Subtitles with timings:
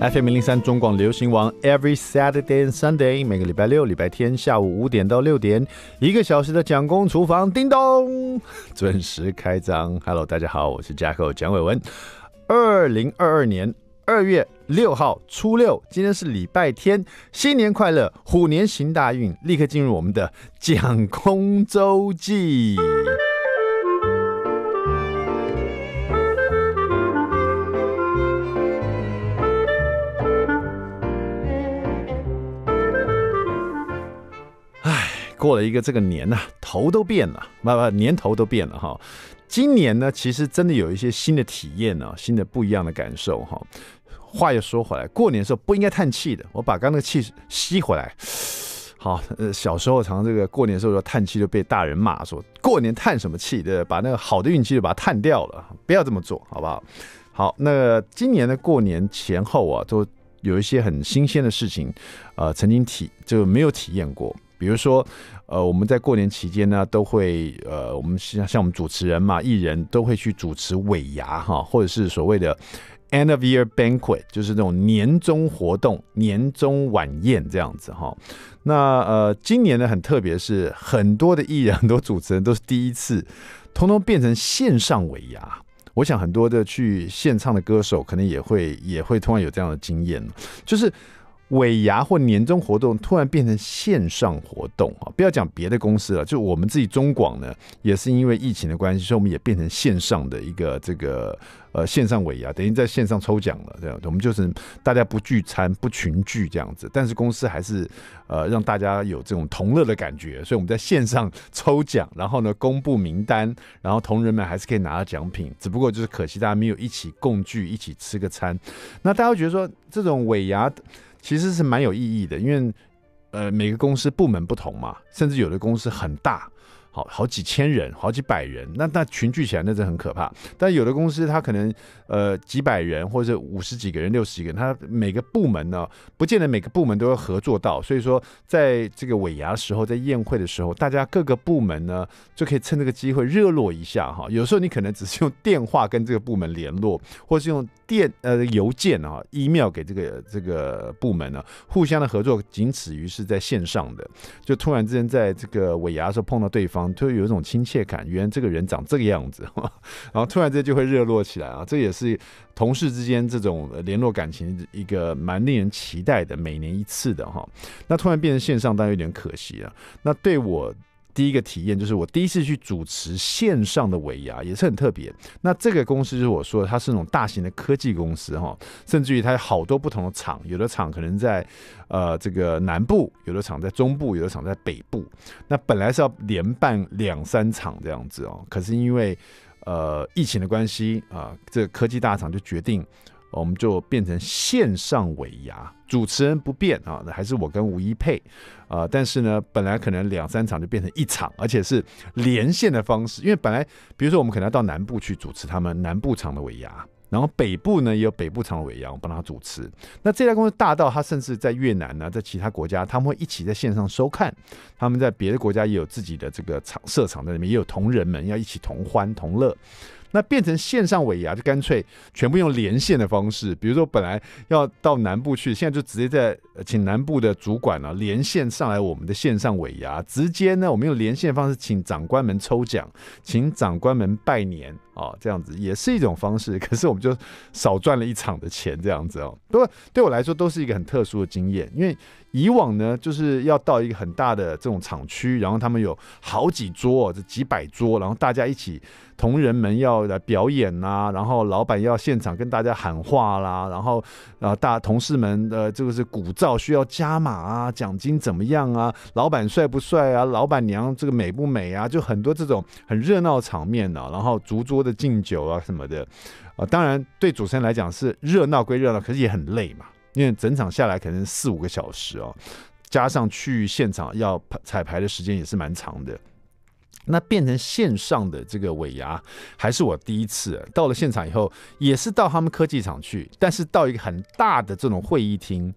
[0.00, 5.64] FM 零零三中广流行网，Every Saturday and Sunday，每个礼拜六、礼拜天下午五点到六点，
[6.00, 8.40] 一个小时的蒋公厨房，叮咚，
[8.74, 10.00] 准时开张。
[10.04, 11.80] Hello，大家好，我是 jack 蒋伟文。
[12.48, 13.72] 二零二二年
[14.04, 22.76] 二月六号初六，今天是礼拜天，新年快乐，虎年行大运，立刻进入我们的蒋公周记。
[35.42, 38.96] 过了一个这个年呐、啊，头都变了，不不，年头都变了哈。
[39.48, 43.60] 今年呢，其实真的有一些新的体验呢、啊，新的不一样的感受哈。
[44.20, 48.14] 话又说回来，过年的时候不应该叹气的，我把刚刚那个气吸回来。
[48.98, 56.80] 好，呃，小时候常常这个过年的时候说叹气，就被大人骂说过年叹什么气，对，把那个好的运气就把它叹掉了，不要这么做，好不好？
[57.32, 60.06] 好，那今年的过年前后啊，都
[60.42, 61.92] 有一些很新鲜的事情，
[62.36, 64.32] 呃，曾经体就没有体验过。
[64.62, 65.04] 比如说，
[65.46, 72.56] 呃，我们在过年期间呢，都会，呃，我们像像我们主持人嘛，艺人都会去主持尾牙哈，或者是所谓的
[73.10, 78.16] end of year banquet，就是那种年终活动、年终晚宴这样子哈。
[78.62, 83.26] 那呃，今年呢很特别，是很多的艺人、很多主持人都是第一次，
[83.74, 85.58] 通通变成线上尾牙。
[85.94, 90.24] 我想很多的去现场的歌手，可能也会也会突然有这样的经验，
[90.64, 90.92] 就是。
[91.52, 95.12] 尾牙或年终活动突然变成线上活动啊！
[95.14, 101.38] 不要讲别的公司了，就我们自己中广呢，也是因为疫情的关系，所以我们也变成线上的一个这个
[101.72, 103.78] 呃线上尾牙，等于在线上抽奖了。
[103.82, 104.50] 这样，我们就是
[104.82, 107.86] 大家不聚餐、不群聚这样子，但是公司还是
[108.28, 118.58] 呃让大家有这种同乐的感觉，所以我们在线上抽奖，然后呢公布名单，然后同仁们还是可以拿到奖品，只不过就是可惜大家没有一起共聚，一起吃个餐。
[119.02, 120.72] 那大家会觉得说这种尾牙。
[121.22, 122.74] 其实是蛮有意义的，因为，
[123.30, 126.50] 呃，每个公司部门不同嘛，甚至有的公司很大。
[126.94, 130.30] 好好几千人，好几百人，那那群聚起来那是很可怕。
[130.58, 131.72] 但有的公司它可能
[132.06, 135.88] 呃几百人，或者五十几个人、六十几个人，它每个部门呢，
[136.18, 137.80] 不见得每个部门都要合作到。
[137.80, 144.26] 所以说，在这个尾牙时候，在宴会的时候，大家各个部门呢就可以趁这个机会热络一下哈。
[144.28, 154.06] 有时候你可能只是用电话跟这个部门联络，或是用电呃邮件啊、email 给这个这个部门呢，互相的合作仅止于是在线上的，
[154.44, 156.81] 就突然之间在这个尾牙的时候碰到对方。
[156.94, 159.46] 就有一种亲切感，原来这个人长这个样子，
[160.12, 161.64] 然后突然间就会热络起来啊！
[161.66, 162.18] 这也是
[162.54, 167.46] 同事之间这种联络感情一个蛮令人期待的，每年一次的哈。
[167.86, 169.72] 那突然变成线上，当然有点可惜啊。
[170.02, 170.74] 那对我。
[171.14, 175.12] 第一个体验就是我第一次去主持线上的尾牙，也是很特别。
[175.40, 178.56] 那这个公司就是我说的，它是那种大型的科技公司哈，
[178.86, 181.46] 甚至于它有好多不同的厂，有的厂可能在
[181.88, 185.04] 呃这个南部，有的厂在中部，有的厂在北部。
[185.48, 189.16] 那本来是要连办两三场这样子哦，可是因为
[189.66, 192.84] 呃疫情的关系啊，这个科技大厂就决定。
[193.32, 198.22] 我们就变成线上尾牙，主持人不变啊，还是我跟吴一佩
[198.68, 201.84] 啊，但是呢，本来可能两三场就变成一场，而且是
[202.14, 203.66] 连线的方式，因为本来
[203.96, 209.70] 比如说我们可能要到南部去主持他们南部场的尾牙，然后北部呢也有北部场的尾牙，我帮他主持。
[210.02, 214.34] 那这家公司大到他甚至在越南呢，在其他国家他们会一起在线上收看，
[214.78, 219.56] 他们在别的国家也有自己的这个场设场在里面，也有同仁们要一起同欢同乐。
[220.12, 221.84] 那变成线上尾牙，就干脆
[222.14, 223.54] 全部用连线的方式。
[223.56, 232.88] 比如说，本来要到南部去，现在就直接在请南部的主管呢连线上来我们的线上尾牙，直接呢我们用连线方式请长官们抽奖，
[233.22, 236.58] 请长官们拜年啊，这样子也是一种方式。
[236.60, 237.16] 可是我们就
[237.52, 239.36] 少赚了一场的钱，这样子哦。
[239.48, 241.96] 不过对我来说都是一个很特殊的经验，因为。
[242.32, 248.80] 以往呢，就是要到一个很大的这种厂区，然后他们有好几桌，这几百桌，然后大家一起，
[249.18, 254.02] 同仁们要来表演呐、然后老板要现场跟大家喊话啦，然后
[254.40, 266.06] 啊，大同事们的这个是鼓噪需要加码啊，奖金怎么样啊，老板帅不帅啊，老板娘这个美不美啊，就很多这种很热闹场面呢、啊，然后逐桌的敬酒啊什么的，
[266.56, 269.86] 啊，当然对主持人来讲是热闹归热闹，可是也很累嘛。
[270.14, 272.34] 因为整场下来可能四五个小时哦，
[272.90, 276.18] 加上去现场要彩排的时间也是蛮长的。
[277.06, 279.20] 那变成线上的这个尾牙，
[279.56, 285.74] 还是我第一次到了现场以后，也是到他们科技厂去，但是到一个很大的这种会议厅，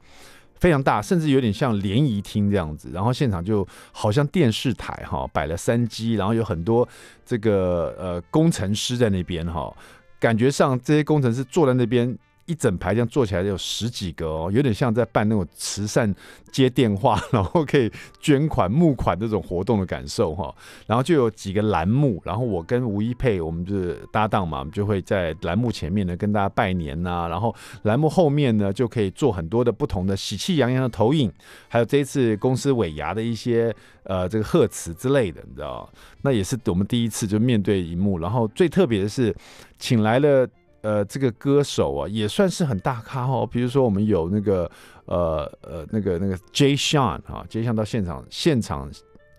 [0.65, 2.89] 非常大，甚至有点像联谊厅这样子。
[2.91, 6.89] 然后现场就好像电视台哈，摆了三机，然后有很多
[7.23, 9.71] 这个呃工程师在那边哈，
[10.19, 12.17] 感觉上这些工程师坐在那边。
[12.45, 16.13] 一整排这样坐起来有十几个哦，有点像在办那种慈善
[16.51, 20.53] 接电话， 然后可以捐款募款这种活动的感受哈。
[20.85, 31.31] 然后就有几个栏目，然后我跟吴一佩我们就是搭档嘛，我们就会在栏目前面呢跟大家拜年呐、然后栏目后面呢就可以做很多的不同的喜气洋洋的投影，
[31.67, 35.91] 还有这一次公司尾牙的一些呃这个贺词之类的，你知道？
[36.21, 39.35] 那也是我们第一次就面对荧幕，然后最特别的是
[39.79, 40.47] 请来了。
[40.85, 43.47] 呃，这个歌手啊，也算是很大咖哦。
[43.51, 44.69] 比如说，我们有那个
[45.05, 48.87] 呃呃那个那个 Jay Sean 啊，Jay Sean 到现场现场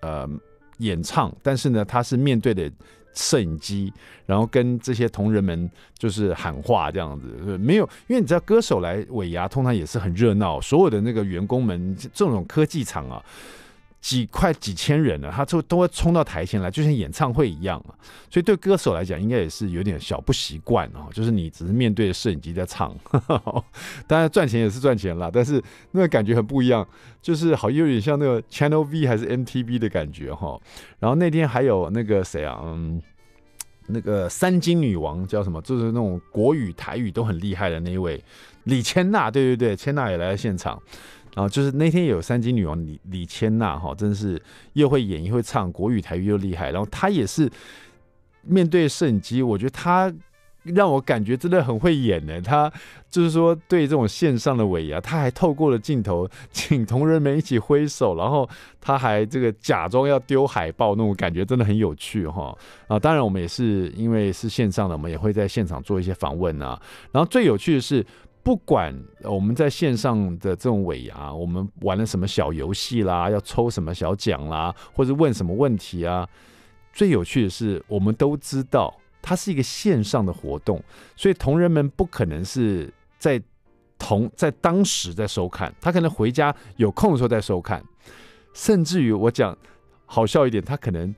[0.01, 0.29] 呃
[0.79, 2.69] 演唱，但是呢，他是面对的
[3.15, 3.93] 摄影机，
[4.27, 13.25] 然后跟这些同仁们就是喊话这样子，没有，因为你知道歌手来尾牙通常也是很热闹，所有的那个员工们这种科技厂啊。
[14.01, 17.91] 几块几千人呢，他就都会冲到台前来，就像演唱会一样啊。
[18.31, 21.09] 所以对歌手来讲，应该也是有点小不习惯哦。
[21.13, 22.95] 就是你只是面对着摄影机在唱，
[24.07, 25.61] 当然赚钱也是赚钱啦，但是
[25.91, 26.87] 那个感觉很不一样，
[27.21, 30.57] 就是好像有点像那个 Channel V 还是 MTV 的感觉哈。
[31.01, 33.03] 然后那天还有那个谁啊，嗯，
[33.89, 35.61] 那个三金女王叫什么？
[35.63, 38.23] 就是那种国语台语都很厉害的那一位
[38.65, 40.81] 李千娜，对对对，千娜也来了现场。
[41.37, 44.41] 然后就是那天也有三金女王李李千娜哈，真是
[44.73, 46.71] 又会演又会唱国语台语又厉害。
[46.71, 47.47] 然后她也是
[48.41, 50.11] 面对摄影机，我觉得她
[50.63, 52.41] 让我感觉真的很会演呢。
[52.41, 52.73] 她
[53.11, 58.49] 就是说对这种线上的尾牙，她还透过了镜头请同仁们一起挥手，然后
[58.81, 62.57] 她还这个假装要丢海报那种感觉，真的很有趣哈。
[62.89, 66.81] 啊，当然我们也是因为是线上的，我们也会在现场做一些访问啊。
[67.13, 68.03] 然后最有趣的是。
[68.47, 76.25] 不管我们在线上的这种尾牙，我们玩了什么小游戏啦，要抽什么小奖啦，或者问什么问题啊，
[76.93, 80.81] 最有趣的是，我们都知道它是一个线上的活动，
[81.17, 82.89] 所以同仁们不可能是
[83.19, 83.43] 在
[83.99, 87.83] 同在当时在收看，他可能回家有空的时候再收看，
[88.55, 89.59] 甚至于我讲
[90.05, 91.13] 好笑一点，他可能。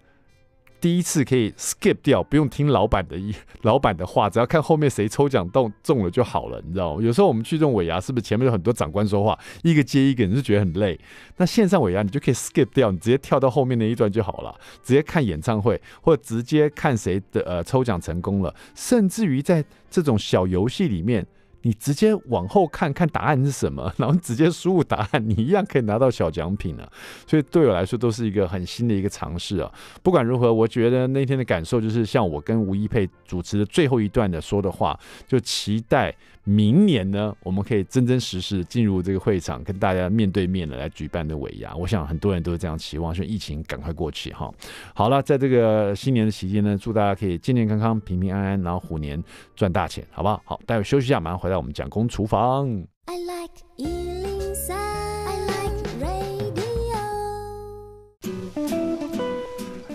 [0.81, 7.03] 第一次可以 skip 掉，不用听老板的意， 老板的话，只要看后面谁抽奖中中了就好了，你知道吗？
[7.03, 10.99] 有时候我们去这种尾牙，是不是前面有很多长官说话，一个接一个，你是觉得很累？
[11.37, 21.27] 那线上尾牙，你就可以 skip 掉，你直接跳到后面那一段就好了，直接看演唱会，或者直接看谁的呃抽奖成功了，甚至于在这种小游戏里面。
[21.69, 26.89] 你直接往后看看答案是什么，然后直接输入答案，你一样可以拿到小奖品呢。
[27.27, 29.71] 所以对我来说都是一个很新的一个尝试啊。
[30.03, 36.15] 不管如何，我觉得那天的感受就是像我跟吴一佩主持的最后一段的说的话，就期待。
[36.49, 41.77] 明年呢，我们可以真真实实进入这个会场，跟大家面对面的来举办的尾牙。
[41.77, 44.51] 我想很多人都是这样期望，说疫情赶快过去哈。
[44.95, 49.23] 好了，在这个新年的期间呢，祝大家可以健健康康、平平安安，然后虎年
[49.55, 50.41] 赚大钱，好不好？
[50.47, 52.67] 好，待会休息一下，马上回来我们讲公厨房。
[53.05, 54.18] I like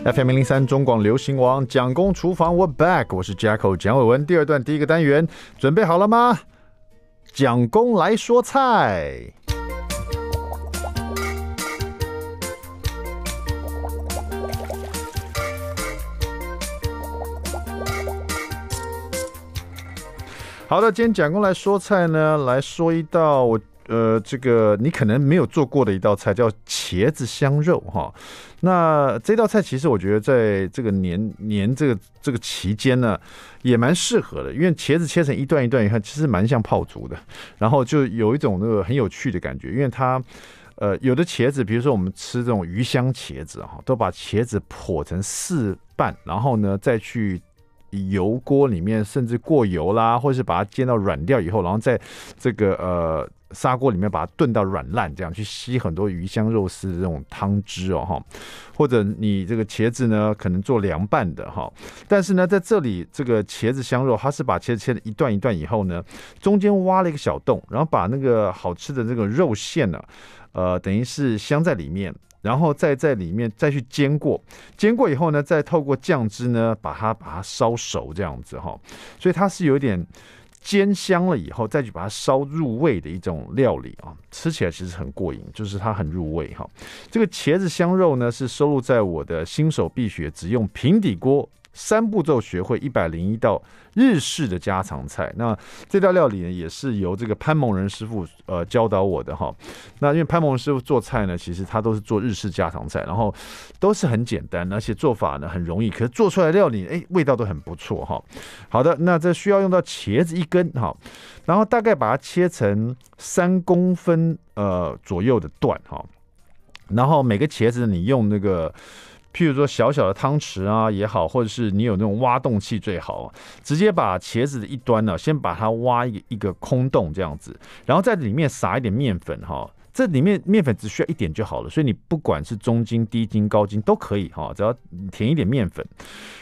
[0.06, 4.26] FM 103中广流行王蒋公厨房 w back，我是 Jacko 蒋伟文。
[4.26, 5.26] 第二段第一个单元
[5.58, 6.42] 准备好了吗？
[7.32, 9.34] 蒋公来说菜。
[20.68, 28.14] 好的，今天蒋公来说菜呢，来说一道我呃，这个你可能没有做过的一道菜，叫茄子香肉哈。
[28.66, 33.20] 那这道菜其实我觉得在这个年年这个这个期间呢，
[33.62, 37.18] 也蛮适合的，因为茄子切成一段一段，你看其实蛮像泡竹的，
[37.58, 40.24] 然后就有一种那个很有趣的感觉，因为它
[40.76, 47.42] 呃有的茄子，比如说我们吃这种鱼香茄子哈，都把茄子剖成四瓣，然后呢再去
[48.10, 52.00] 油锅里面甚至过油啦，或者是把它煎到软掉以后，然后在
[52.40, 53.30] 这个呃。
[53.54, 58.24] 砂锅里面把它炖到软烂，这样去吸很多鱼香肉丝的这种汤汁哦哈，
[58.76, 61.72] 或者你这个茄子呢，可能做凉拌的哈，
[62.08, 66.04] 但是呢，在这里这个茄子香肉，它是把茄子切了一段一段以后呢，
[66.40, 70.04] 中间挖了一个小洞，然后把那个好吃的这个肉馅呢，
[70.52, 74.42] 呃，等于是镶在里面，然后再在里面再去煎过，
[74.76, 78.80] 煎过以后呢，再透过酱汁呢，把它把它烧熟这样子哈，
[79.20, 80.06] 所以它是有点。
[80.64, 86.68] 煎香了以后，再去把它烧入味的一种料理啊，吃起来其实很过瘾，就是它很入味哈。
[87.12, 93.62] 这个茄子香肉呢，是收录在我的新手必学，只用平底锅三步骤学会一百零一道
[93.96, 95.34] 日式的家常菜。
[95.36, 95.58] 那
[95.90, 99.54] 这道料理呢，也是由这个潘蒙仁师傅呃教导我的哈。
[100.00, 103.34] 那因为潘蒙仁师傅做菜呢，其实他都是做日式家常菜，然后
[103.80, 108.24] 都是很简单，而且做法呢很容易，可是做出来的料理哎味道都很不错哈。
[108.70, 110.96] 好的，那这需要用到茄子一根哈，
[111.46, 116.04] 然后大概把它切成三公分呃左右的段哈。
[116.90, 118.72] 然后每个茄子你用那个，
[119.34, 129.70] 譬如说小小的汤匙啊也好，或者是你有那种挖洞器最好，直接把茄子的一端呢，先把它挖一个一个空洞这样子，然后在里面撒一点面粉哈。
[129.96, 134.76] 这里面面粉只需要一点就好了，所以你不管是中筋、低筋、高筋都可以哈，只要
[135.12, 135.86] 填一点面粉，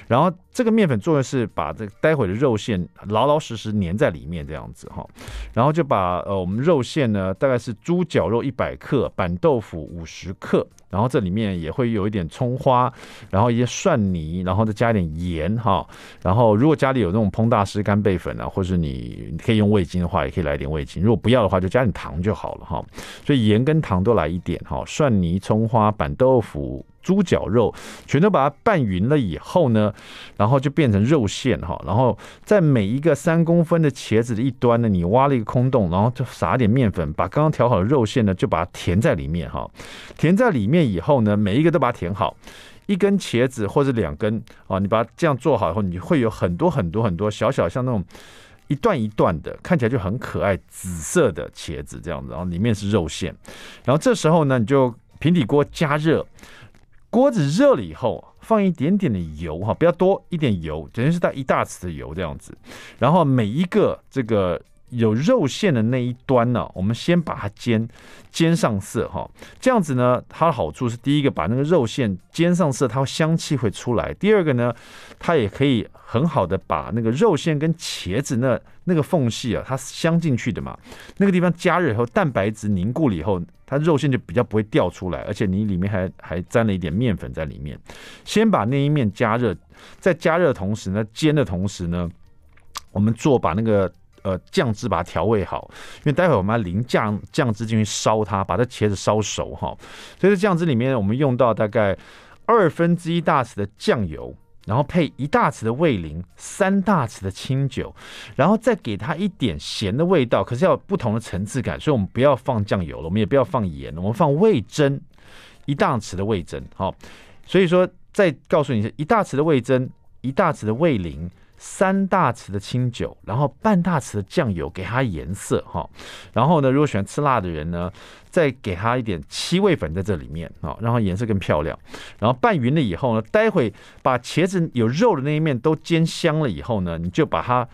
[0.08, 5.06] 然后这个面粉作用是把这待会的肉馅老老实实粘在里面这样子哈，
[5.54, 10.66] 然后就把呃我们肉馅呢大概是猪绞肉一百克，板豆腐五十克。
[10.92, 12.92] 然后这里面也会有一点葱花，
[13.30, 15.88] 然后一些蒜泥，然后再加一点盐哈。
[16.22, 21.02] 然后如果家里有那种烹大师干贝粉啊，或是你可以用味精的话，也可以来点味精。
[21.02, 22.84] 如果不要的话，就加点糖就好了哈。
[23.26, 24.84] 所以盐跟糖都来一点哈。
[24.86, 26.86] 蒜泥、葱花、板豆腐。
[27.02, 27.74] 猪脚肉
[28.06, 29.94] 全都把它拌匀了以后呢，
[30.38, 39.70] 然后就变成肉馅哈，然后在每一个三公分的茄子的一端呢，你挖了一个空洞，然后就撒点面粉，把刚刚调好的肉馅呢，就把它填在里面哈。
[40.18, 42.36] 填在里面以后呢，每一个都把它填好，
[42.86, 48.04] 一根茄子或者两根啊，你把它这样做好以后，你会有很多很多很多小小像那种
[48.68, 53.36] 一段一段的，看起来就很可爱，紫色的茄子这样子，然后里面是肉馅，
[53.84, 56.26] 然后这时候呢，你就平底锅加热。
[57.12, 62.58] 锅子热了以后，放一点点的油哈，不要多，一点油，等于是带一大匙的油这样子。
[62.98, 64.60] 然后每一个这个
[64.92, 67.86] 有肉馅的那一端呢，我们先把它煎，
[68.32, 69.30] 煎上色哈。
[69.60, 74.74] 这样子呢，它的好处是第一个，把那个肉馅煎上色，它香气会出来；第二个呢，
[75.20, 80.78] 它也可以很好的把那个肉馅跟茄子那那个缝隙啊，它镶进去的嘛。
[81.18, 83.42] 那个地方加热以后，蛋白质凝固了以后。
[83.72, 87.80] 它肉馅就比较不会掉出来，而且你里面还还沾了一点面粉在里面。
[88.26, 89.56] 先把那一面加热，
[89.98, 92.10] 在加热的同时呢，煎的同时呢，
[92.92, 93.90] 我们做把那个
[94.24, 99.76] 呃酱汁把它调味好，因为待会我们要淋酱酱汁进去烧它，把这茄子烧熟哈。
[100.20, 101.98] 所以这酱汁里面我们用到大概
[102.46, 104.36] 二分之一大匙的酱油。
[104.68, 107.94] 然后配一大匙的味淋，三大匙的清酒，
[108.36, 115.00] 然后再给它一点咸的味道，可是要有不同的层次感，所以我们不要放酱油了，我们也不要放盐了，我们放味噌，
[115.66, 116.94] 一大匙的味噌，好，
[117.44, 119.90] 所以说再告诉你，一大匙的味噌，
[120.22, 121.28] 一大匙的味淋。
[121.64, 125.88] 三大匙的清酒，然后半大匙的酱油，给它颜色哈。
[126.34, 127.92] 然后呢，如果喜欢吃辣的人呢，
[128.32, 131.78] 再给它一点七味粉在这里面啊，让它颜色更漂亮。
[132.18, 137.68] 然后拌匀了以后呢，待会把茄子有肉的那一面都煎香了以后呢，你就把它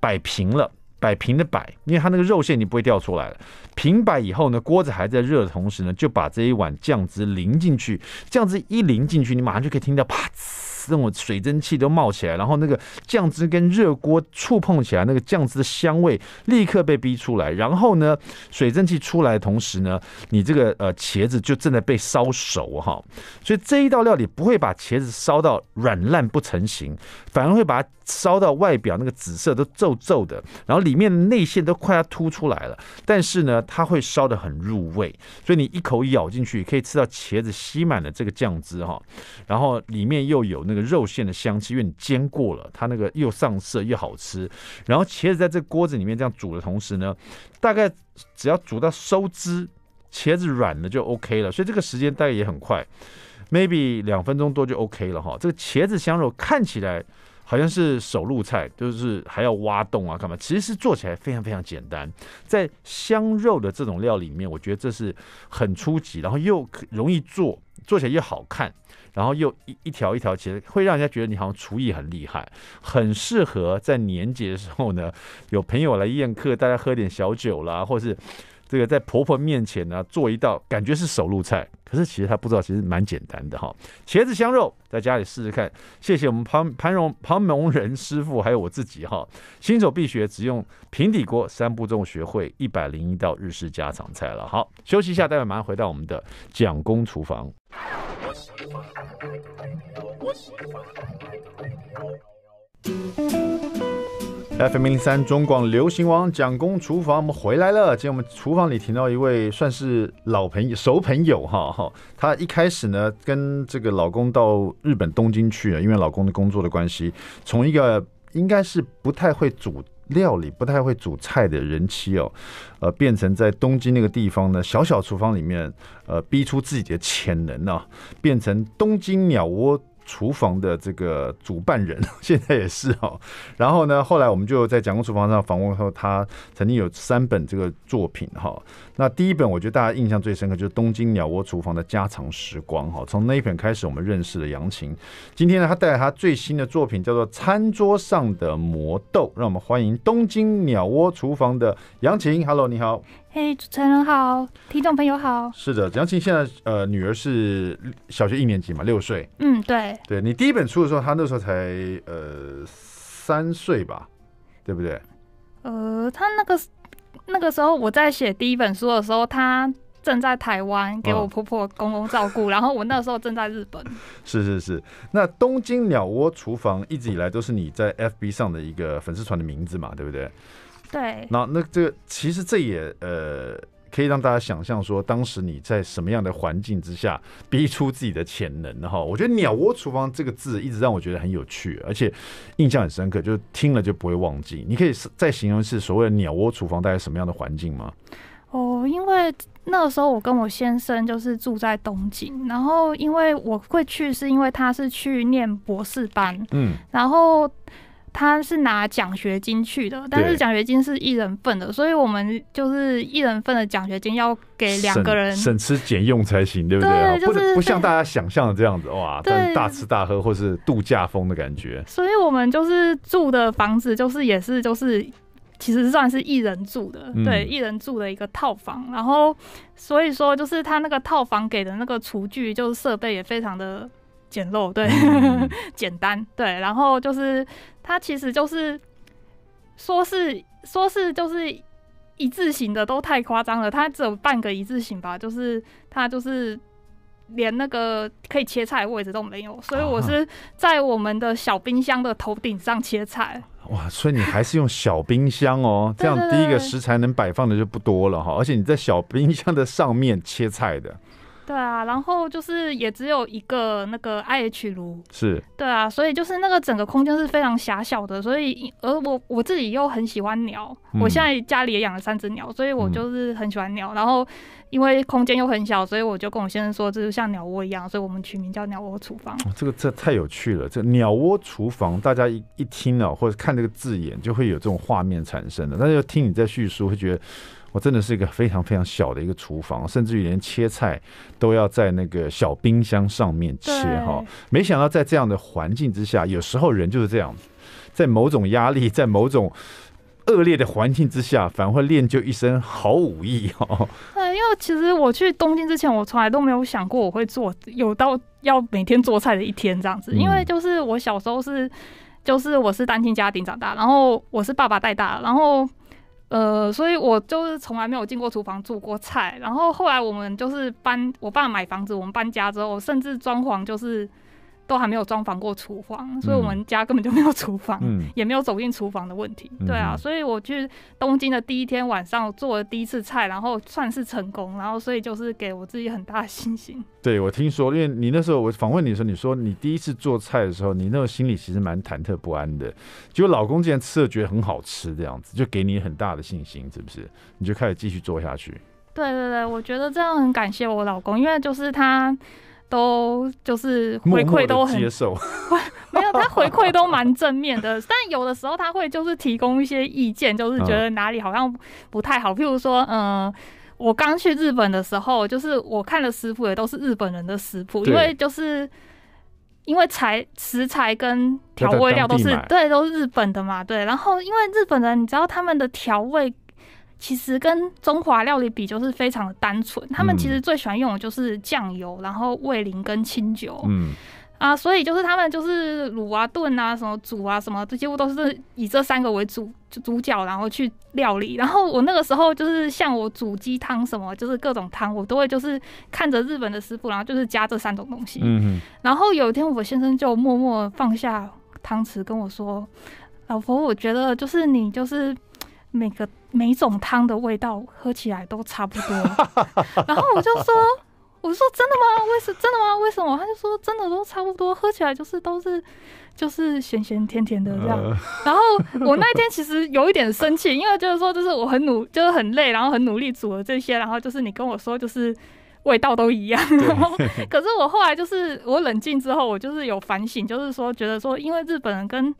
[0.00, 3.36] 摆平了，摆平的摆，因为它那个肉馅你不会掉出来了。
[3.74, 8.00] 平摆以后呢，锅子还在热的同时呢，就把这一碗酱汁淋进去。
[8.30, 10.63] 酱汁一淋进去，你马上就可以听到啪呲。
[10.88, 17.50] 这种水蒸气都冒起来，然后那个酱汁跟热锅触碰起来，那个酱汁的香味立刻被逼出来。
[17.52, 18.16] 然后呢，
[18.50, 19.98] 水蒸气出来的同时呢，
[20.28, 23.02] 你这个呃茄子就正在被烧熟哈。
[23.42, 26.94] 所以这一道料理不会把茄子烧到软烂不成形，
[27.32, 32.78] 反而会把它烧到外表那个紫色都皱皱的，然后里面的内馅都快要凸出来了。
[33.06, 35.14] 但是呢，它会烧得很入味，
[35.46, 39.00] 所以你一口咬进去可以吃到茄子吸满了这个酱汁哈，
[39.46, 40.73] 然后里面又有那。
[40.74, 44.50] 那个肉馅的香气，因为你煎过了，它那个又上色又好吃。
[44.86, 47.14] 然后茄子在这锅子里面这样煮的同时呢，
[47.60, 47.90] 大概
[48.34, 49.68] 只要煮到收汁，
[50.12, 51.52] 茄子软了就 OK 了。
[51.52, 52.84] 所以这个时间大概也很快
[53.50, 55.36] ，maybe 两分钟多就 OK 了哈。
[55.40, 57.02] 这个茄子香肉看起来
[57.44, 60.36] 好像是手入菜，就是还要挖洞啊干嘛？
[60.36, 62.10] 其实是做起来非常非常简单。
[62.46, 65.14] 在香肉的这种料里面，我觉得这是
[65.48, 68.72] 很初级，然后又容易做，做起来又好看。
[69.12, 72.50] 然后又一一条一条其实，会让人家觉得你好像厨艺很厉害，
[72.82, 75.12] 很适合在年节的时候呢，
[75.50, 78.16] 有朋友来宴客，大家喝点小酒啦，或是
[78.66, 83.74] 这个在婆婆面前呢做一道，感觉是手路菜，可是其实她不知道，其实蛮简单的哈。
[84.06, 89.26] 茄子香肉在家里试试看，谢谢我们潘潘荣潘蒙仁师傅，还有我自己哈，
[89.60, 94.46] 新手必学，只用平底锅三步骤学会一百零一道日式家常菜了。
[94.46, 97.52] 好，休息一下，待会马上回到我们的蒋公厨房。
[104.56, 107.96] FM 零三中广流行王蒋公厨房，我们回来了。
[107.96, 111.92] 今天我们厨房里听到一位算是老朋友、熟朋友哈哈。
[112.16, 117.12] 她一开始呢，跟这个老公到日本东京去了，因为老公的工作的关系，
[117.44, 122.32] 从一个应该是不太会煮料理、不太会煮菜的人妻哦，
[122.78, 125.70] 呃，变成在东京那个地方呢，小小厨房里面，
[126.06, 127.84] 呃，逼出自己的潜能啊，
[128.22, 129.82] 变成东京鸟窝。
[130.04, 133.18] 厨房的这个主办人 现在也是哦，
[133.56, 138.60] 然后呢，后来我们就在蒋公厨房上访问后，他曾经有三本这个作品哈。
[138.96, 143.04] 那第一本我觉得大家印象最深刻就是《东京鸟窝厨房的家常时光》哈。
[143.06, 144.94] 从那一本开始，我们认识了杨晴。
[145.34, 152.46] 今天呢，他带来他最新的作品叫做《餐桌上的魔豆》，让我们欢迎东京鸟窝厨房的杨晴。
[152.46, 153.02] Hello，你好。
[153.36, 155.50] 嘿，hey, 主持人好，听众朋友好。
[155.52, 157.76] 是的，杨晴现在呃女儿是
[158.08, 159.28] 小学一年级嘛，六岁。
[159.40, 159.98] 嗯，对。
[160.06, 161.52] 对，你第一本书的时候，她那时候才
[162.06, 164.08] 呃三岁吧，
[164.62, 165.02] 对不对？
[165.62, 166.56] 呃，她那个
[167.26, 169.68] 那个时候我在写第一本书的时候，她
[170.00, 173.84] 正在台湾给我婆婆公公照顾，哦、 然后我那时候正在日本。
[174.24, 180.30] 是是是，那东京鸟窝厨房一直以来都是你在 FB 上的一个粉丝团的名字嘛，对不对？
[180.90, 183.60] 对，那那这个其实这也呃
[183.90, 189.02] 可以让大家想象说，当时你在什么样的环境之下逼出自己的潜能哈？
[189.02, 192.12] 我觉得“鸟窝厨房”这个字一直让我觉得很有趣，而且
[192.56, 194.64] 印象很深刻，就是听了就不会忘记。
[194.68, 197.92] 你可以再形容是所谓的“鸟窝厨房”大概什么样的环境吗？
[198.50, 207.50] 哦，因为那个时候我跟我先生就是住在东京，然后因为我会去，是因为他是去念博士班，嗯，然后。
[208.14, 217.18] 他是拿奖学金去的，但是奖学金是一人份的，所以我们就是一人份的奖学金要给两个人省，省吃俭用才行，对不对？
[217.18, 221.82] 就是、不不像大家想象的这样子哇，但大吃大喝或是度假风的感觉。
[221.88, 225.04] 所以我们就是住的房子，就是也是就是
[225.58, 228.88] 其实算是一人住的，嗯、对，一人住的一个套房。
[228.92, 229.36] 然后
[229.74, 233.90] 所以说，就是他那个套房给的那个厨具，就是设备也非常的。
[234.34, 237.46] 简陋，对，嗯、 简单，对，然后就是
[237.84, 238.80] 它其实就是
[239.76, 241.56] 说是说是就是
[242.16, 246.58] 一字型的都太夸张了，它只有半个一字型吧，就是它就是
[247.28, 250.26] 连那个可以切菜的位置都没有，所以我是
[250.56, 253.40] 在我们的小冰箱的头顶上切菜。
[253.70, 260.92] 哇，所以你还是用小冰箱哦， 这样第一个食材能摆放的就不多了哈，而且你在小冰箱的上面切菜的。
[261.46, 273.92] 对啊，然后就是也只有一个那个 IH 炉，是，对啊，所以就是那个整个空间是非常狭小的，所以而我我自己又很喜欢鸟，嗯、我现在家里也养了三只鸟，所以我就是很喜欢鸟。
[273.92, 274.26] 嗯、然后
[274.70, 279.36] 因为空间又很小，所以我就跟我先生说，这就像鸟窝一样，所以我们取名叫鸟窝厨房。
[279.54, 285.76] 这个这太有趣了，这鸟窝厨房，大家一一听啊，或者看这个字眼，就会有这种画面产生的。
[285.78, 287.20] 但是听你在叙述，会觉得。
[287.74, 291.00] 我真的是一个非常非常小的一个厨房，甚至于连切菜
[291.40, 293.72] 都要在那个小冰箱上面切
[294.06, 294.24] 哈。
[294.48, 297.48] 没想到在这样的环境之下，有时候人就是这样子，
[297.92, 299.52] 在某种压力、在某种
[300.28, 303.66] 恶劣的环境之下，反而会练就一身好武艺哈。
[304.14, 310.14] 对，因为其实我去东京之前，我从来都没有想过我会做，有到要每天做菜的一天这样子。
[310.14, 311.68] 因为就是我小时候是，
[312.22, 315.68] 就是我是单亲家庭长大，然后我是爸爸带大，然后。
[316.28, 324.08] 呃，所以我就是从来没有进过厨房做过菜，然后后来我们就是搬，我爸买房子，我们搬家之后，甚至装潢就是。
[324.66, 329.50] 都还没有装潢过厨房，所以我们家根本就没有厨房，嗯、也没有走进厨房的问题。
[329.60, 336.82] 嗯、对啊，所以我去东京的第一天晚上做了第一次菜，然后算是成功，然后所以就是给我自己很大的信心。
[337.02, 342.72] 对，我听说，因为你那时候我访问你的时候，你说你第一次做菜的时候，你那个心里其实蛮忐忑不安的，
[343.12, 347.08] 结果老公竟然吃了觉得很好吃，这样子就给你很大的信心，是不是？
[347.38, 348.52] 你就开始继续做下去。
[348.94, 352.16] 对对对，我觉得这样很感谢我老公，因为就是他。
[352.74, 355.14] 都就是回馈都很接受，
[355.92, 361.54] 没有，他回馈都蛮正面的，但有的时候他会就是提供一些意见，就是觉得哪里好像
[361.90, 362.32] 不太好。
[362.34, 363.34] 譬如说，嗯、呃，
[363.76, 368.68] 我刚去日本的时候，就是我看的食谱也都是日本人的食谱，因为就是
[369.66, 373.84] 因为材食材跟调味料都是对，都是日本的嘛，对。
[373.84, 376.34] 然后因为日本人，你知道他们的调味。
[376.98, 379.86] 其实跟中华料理比，就是非常的单纯。
[379.88, 383.62] 他们其实最喜欢用的就是酱油，然后味淋跟清酒。
[383.68, 383.92] 嗯
[384.38, 391.36] 啊，所以就是他们就是卤啊、炖啊、什么煮啊、什么，这几乎都是以这三个为主主角，然后去料理。
[391.36, 395.58] 然后我那个时候就是像我煮鸡汤什么，就是各种汤，我都会就是
[395.90, 398.20] 看着日本的师傅，然后就是加这三种东西。
[398.22, 398.60] 嗯哼。
[398.82, 401.30] 然后有一天，我先生就默默放下
[401.62, 402.66] 汤匙跟我说。
[403.28, 405.16] 老婆，我觉得就是你就是
[405.74, 408.96] 每个每种汤的味道喝起来都差不多。
[409.86, 410.54] 然后我就说，
[411.20, 412.04] 我说真的吗？
[412.12, 412.76] 为什真的吗？
[412.78, 413.18] 为什么？
[413.18, 415.62] 他就说真的都差不多，喝起来就是都是
[416.14, 417.76] 就是咸咸甜甜的这样。
[417.78, 418.40] 呃、然后
[418.86, 425.14] 我那天其实有一点生气，因为就是说就是我很努，就是很累，然后很努力煮了这些，然后就是你跟我说就是。
[425.64, 426.94] 味道都一样，然后
[427.30, 432.14] 可是我后来就是我冷静之后，我就是有反省，就是说觉得说，因为日本人跟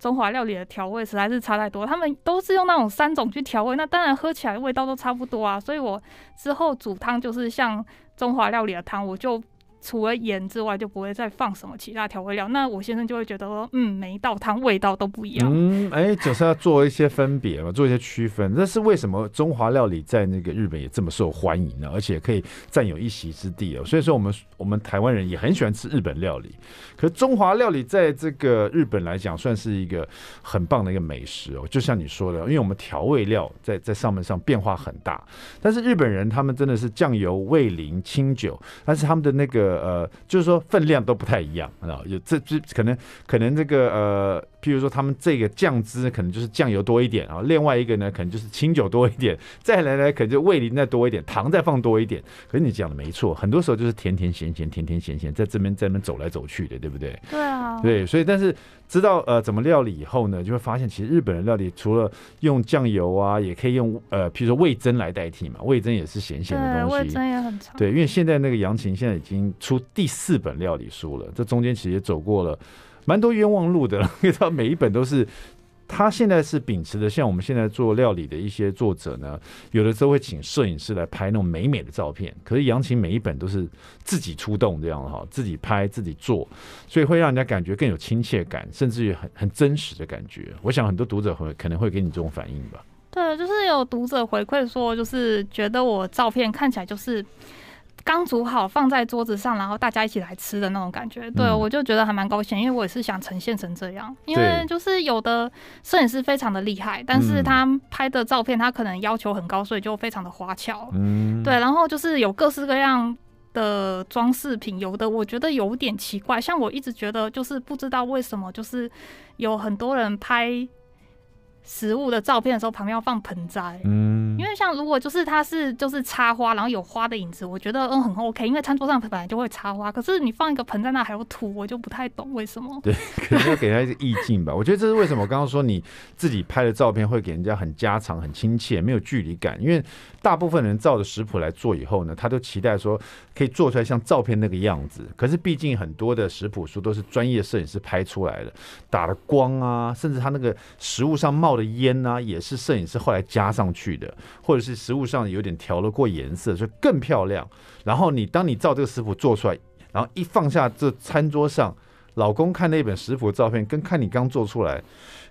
[0.00, 6.02] 中华料理的调味实在是差太多，他们都是用那种三种去调味，那当然喝起来味道都差不多啊，所以我
[6.36, 7.84] 之后煮汤就是像
[8.16, 9.40] 中华料理的汤，我就。
[9.80, 12.48] 除了盐之外，就不会再放什么其他调味料。
[12.48, 15.50] 那我先生就会觉得说，嗯，每一道汤味道都不一样。
[15.50, 18.54] 嗯，哎、欸，就是要做一些分别嘛，做一些区分。
[18.54, 21.90] 这是为什么中华料理在那个日本也这么受欢迎呢？
[21.92, 23.84] 而且可以占有一席之地哦。
[23.84, 26.54] 所以说，我们我们台湾人也很喜欢吃日本料理。
[26.96, 30.06] 可是中华料理在这个日本来讲，算是一个
[30.42, 31.66] 很棒的一个美食哦。
[31.70, 35.24] 就像你说的，因为我们调味料在在上面上变化很大，
[35.62, 39.69] 但是日本人他们真的是酱油、味淋、清酒，但是他们的那个。
[39.78, 52.22] 呃，就是说分量都不太一样，啊，有这这可能可能这个呃，譬如说他们这个酱汁可能就是酱油多一点啊，另外一个呢可能就是清酒多一点， 再来呢可能就味淋再多一点，糖再放多一点。
[52.48, 57.18] 可是你讲的没错，很多时候就是甜甜咸咸，甜甜咸咸，在这边在那边走来走去的，对不对？
[57.30, 58.54] 对啊，对，所以但是
[58.88, 67.76] 知道呃怎么料理以后呢，就会发现其实日本人料理除了用酱油啊，也可以用呃譬如说味增来代替嘛，味增也是咸咸的东西，味增也很长。
[67.76, 72.58] 对，因为现在那个杨琴现在已经出第四本料理书了，这中间其实也走过了
[73.04, 75.26] 蛮多冤枉路的，因为他每一本都是
[75.86, 79.38] 他现在是秉持的，像我们现在做料理的一些作者呢，
[79.72, 83.68] 有的时候会请摄影师来拍那种美美的照片，可是杨琴每一本都是
[84.04, 86.46] 自己出动这样哈，自己拍自己做，
[86.86, 90.54] 所以会让人家感觉更有亲切感，甚至于很很真实的感觉。
[90.62, 92.84] 我想很多读者会可能会给你这种反应吧。
[93.10, 97.24] 对，就是有读者回馈说，就是觉得我照片看起来就是。
[98.04, 104.14] 刚煮好放在桌子上，然后大家一起来吃的那种感觉，对、嗯、我就觉得还蛮高兴，因为我也是想呈现成这样。
[104.24, 105.50] 因为就是有的
[105.82, 110.88] 摄影师非常的厉害，但是他拍的照片他可能要求很高，所以就非常的花俏。
[110.92, 113.16] 嗯，对，然后就是有各式各样
[113.52, 118.90] 的装饰品，有的我觉得有点奇怪，像我一直觉得就是不知道为什么，就是
[119.36, 120.68] 有很多人拍。
[121.62, 124.19] 食物的照片的时候，旁边要放盆栽，嗯，因
[124.50, 132.78] 为像如果就是它是就是插花，然后有花的影子，我觉得嗯很 OK，因为餐桌上本来就会插花，可是你放一个盆在那还有土，我就不太懂为什么。
[132.82, 132.92] 对，
[133.28, 134.54] 可能要给他一个意境吧。
[134.54, 135.82] 我觉得这是为什么我刚刚说你
[136.16, 139.82] 自己拍的照片会给人家很家常、很亲切，没有距离感，因为
[140.20, 143.00] 大部分人照着食谱来做以后呢，他都期待说
[143.34, 145.08] 可以做出来像照片那个样子。
[145.16, 148.52] 可是毕竟很多的食谱书都是专业摄影师拍出来的，
[148.88, 154.12] 打了光啊，甚至他那个食物上冒的烟、啊，也是摄影师后来加上去的，
[154.50, 157.48] 或者是食物上有点调了过颜色，所以更漂亮。
[157.84, 159.56] 然后你当你照这个食谱做出来，
[159.92, 161.72] 然后一放下这餐桌上，
[162.14, 164.82] 老公看那本食谱的照片，跟看你刚做出来，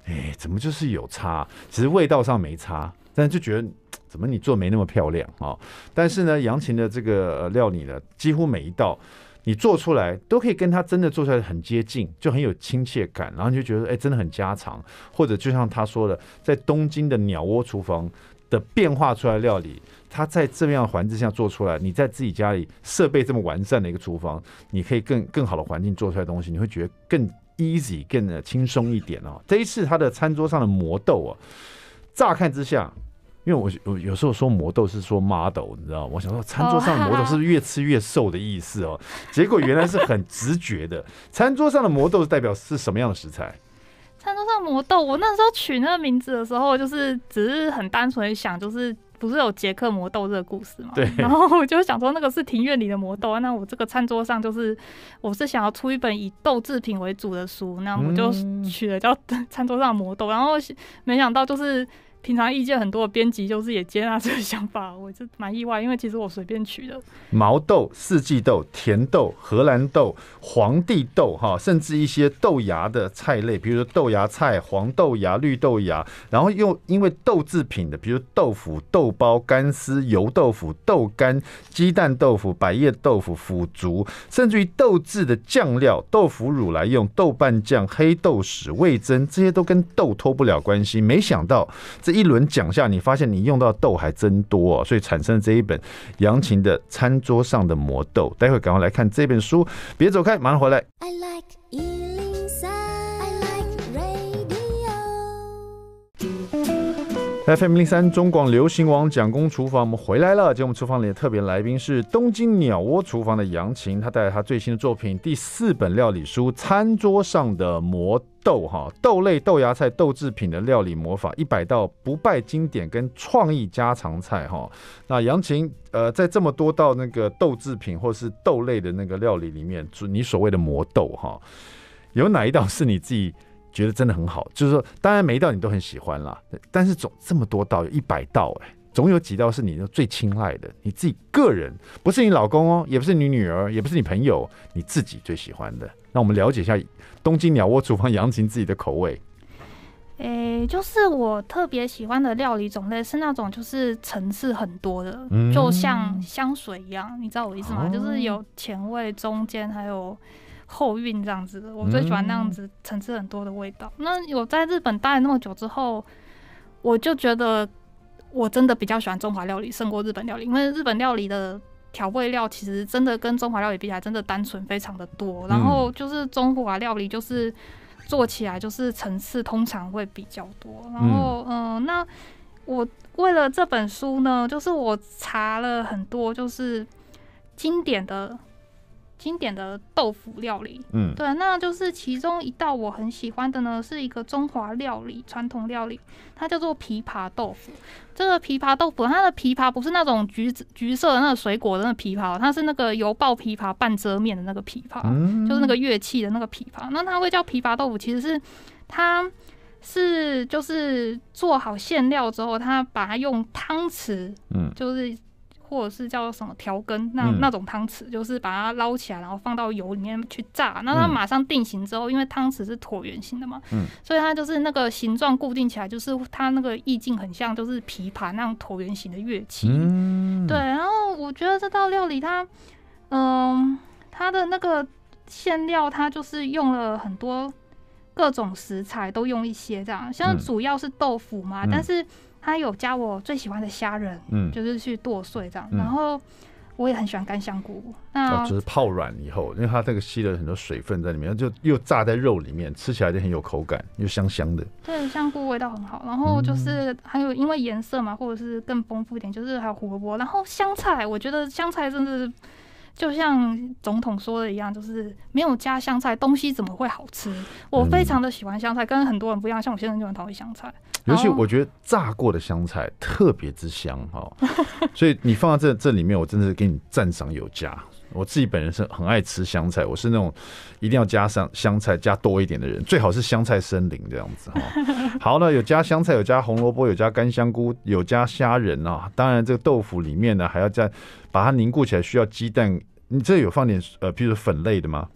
[0.06, 1.46] 哎，怎么就是有差？
[1.70, 3.68] 其实味道上没差，但就觉得
[4.08, 5.54] 怎么你做没那么漂亮啊、
[5.94, 8.98] 但是呢，杨琴的这个料理呢，几乎每一道。
[9.46, 14.84] 你做出来都可以跟他真的做出来很接近，就很有亲切感，然后你就觉得哎，真的很家常。
[15.14, 18.08] 或者就像他说的，在东京的鸟窝厨房
[18.50, 29.42] 的变化出来的料理，他在这样的环境下做出来，你在自己家里设备这么完善的一个厨房，你可以更更好的环境做出来东西，你会觉得更 easy、更轻松一点哦。
[29.48, 31.32] 这一次他的餐桌上的魔豆啊，
[32.14, 32.92] 乍看之下。
[33.46, 36.12] 因为我我有时候说魔豆是说 model，你知道吗？
[36.14, 39.00] 我想说餐桌上的魔豆是不是越吃越瘦的意思哦？
[39.32, 41.04] 结果原来是很直觉的。
[41.32, 43.56] 餐桌上的魔豆是代表是什么样的食材？
[44.20, 50.92] 餐桌上魔豆，我那时候取那个名字的时候，就是只是很单纯想，就是不是有杰克魔豆这个故事嘛？
[50.94, 51.10] 对。
[51.18, 54.78] 然后我就想说那个是庭院里的魔豆，那我这个餐桌上就是
[55.22, 58.32] 我是想要出一本以豆制品为主的书，那我就
[58.64, 59.18] 取了叫
[59.50, 60.52] 餐桌上的魔豆，然后
[61.06, 61.88] 没想到就是。
[62.22, 67.00] 平常意见很多的编辑，就是也接纳这个想法， 我就蛮意外，因为其实我随便取的。
[67.30, 91.00] 毛豆、四季豆、甜豆、荷兰豆、皇帝豆，哈，甚至一些豆芽的菜类，比如说豆芽菜、黄豆芽、绿豆芽，然后又因为豆制品的，比如豆腐、豆包、干丝、油豆腐、豆干、鸡蛋豆腐、百叶豆腐、腐竹，甚至于豆制的酱料、豆腐乳来用，豆瓣酱、黑豆豉、味噌，这些都跟豆脱不了关系。
[91.00, 91.68] 没想到。
[92.12, 95.80] 这一轮讲下，你发现你用到豆还真多哦，所以产生这一本
[96.18, 98.36] 杨琴的餐桌上的魔豆。
[98.40, 99.64] 待会赶快来看这本书，
[99.96, 100.84] 别走开，马上回来。
[101.02, 101.59] I like
[107.58, 110.54] FM 零三中广流行网蒋公厨房，我们回来了。
[110.54, 124.70] 今天我们厨房里的特别来宾是东京鸟窝厨房的杨琴，她带来她最新的作品第四本料理书《餐桌上的魔豆》哈，豆类、豆芽菜、豆制品的料理魔法，一百道不败经典跟创意家常菜哈。
[125.08, 131.40] 那杨琴呃，在这么多道那个豆制品或是豆类的那个料理里面，你所谓的魔豆哈，
[132.14, 133.34] 有哪一道是你自己？
[133.72, 136.38] 觉得真的很好，就是说，当然每一道你都很喜欢啦，
[136.72, 145.90] 但是总这么多道，有一百道哎，总有几道是你的最青睐的，你自己个人，不是你老公哦，也不是你女儿，也不是你朋友，你自己最喜欢的。
[146.12, 146.78] 那我们了解一下
[147.24, 149.22] 东京鸟窝厨房杨琴自己的口味。
[150.18, 157.88] 诶，就是我特别喜欢的料理种类是那种就是层次很多的，嗯、就像香水一样，你知道我意思吗？
[157.88, 160.18] 哦、就是有前味、中间还有。
[160.72, 163.92] 后韵这样子的，我最喜欢那样子层次很多的味道。
[163.98, 166.06] 嗯、那我在日本待了那么久之后，
[166.84, 167.68] 我就觉得
[168.32, 171.60] 我真的比较喜欢中华料理胜过日本料理，因为日本料理的
[171.92, 175.48] 调味料其实真的跟中华料理比起来真的单纯非常的多。
[175.48, 177.52] 然后就是中华料理就是
[178.06, 180.84] 做起来就是层次通常会比较多。
[180.94, 182.08] 然后嗯、呃，那
[182.66, 186.86] 我为了这本书呢，就是我查了很多就是
[187.56, 188.38] 经典的。
[189.20, 196.00] 经典的豆腐料理，嗯，对，那就是其中一道我很喜欢的呢，是一个中华料理传统料理，
[196.36, 197.74] 它叫做枇杷豆腐。
[198.16, 206.90] 这个枇杷豆腐，它的枇杷不是那种橘子橘色的那个水果的那个枇杷，它是那个油爆枇杷半遮面的那个枇杷，嗯、就是那个乐器的那个枇杷。
[206.92, 208.42] 那它会叫枇杷豆腐，其实是
[208.88, 209.30] 它
[209.82, 215.18] 是就是做好馅料之后，它把它用汤匙，嗯，就是。
[215.70, 220.82] 或者是叫什么调羹，那那种汤匙，就是把它捞起来，然后放到油里面去炸。
[220.84, 229.68] 那它马上定型之后，因为汤匙是椭圆形的嘛，嗯，所以它就是那个形状固定起来，就是它那个意境很像，就是琵琶那样椭圆形的乐器。
[229.70, 230.58] 嗯，对。
[230.58, 232.48] 然后我觉得这道料理它，
[233.10, 233.78] 嗯，
[234.10, 234.84] 它的那个
[235.28, 237.54] 馅料，它就是用了很多
[238.16, 242.04] 各种食材，都用一些这样，像主要是豆腐嘛，但是。
[242.42, 246.20] 他有加我最喜欢的虾仁，嗯，就是去剁碎这样，嗯、然后
[246.76, 254.66] 我也很喜欢干香菇，那、哦、就是泡软以后，因为它这个吸了很多水分在里面，就又炸在肉里面，吃起来就很有口感，又香香的。
[254.84, 262.32] 对，香菇味道很好，然后就是还有因为颜色嘛，或者是更丰富一点，就是还有胡萝卜，然后香菜，我觉得香菜真的是。
[263.00, 267.34] 就像总统说的一样，就是没有加香菜，东西怎么会好吃？
[267.70, 269.62] 我非常的喜欢香菜，跟很多人不一样。
[269.62, 270.70] 像我先生就很讨厌香菜，
[271.06, 274.30] 尤其我觉得炸过的香菜特别之香哈。
[274.94, 277.74] 所以你放在这这里面，我真的是给你赞赏有加。
[278.12, 280.34] 我自己本人是很爱吃香菜，我是那种
[280.80, 284.60] 一定要加上香菜加多一点的人，最好是香菜森林这样子哈。
[285.22, 289.10] 好了，有加香菜，有加红萝卜，有加干香菇，有加虾仁啊。
[289.16, 290.92] 当然，这个豆腐里面呢还要再
[291.32, 292.80] 把它凝固起来，需要鸡蛋。
[293.08, 295.08] 你这有放点呃，譬如粉类的吗？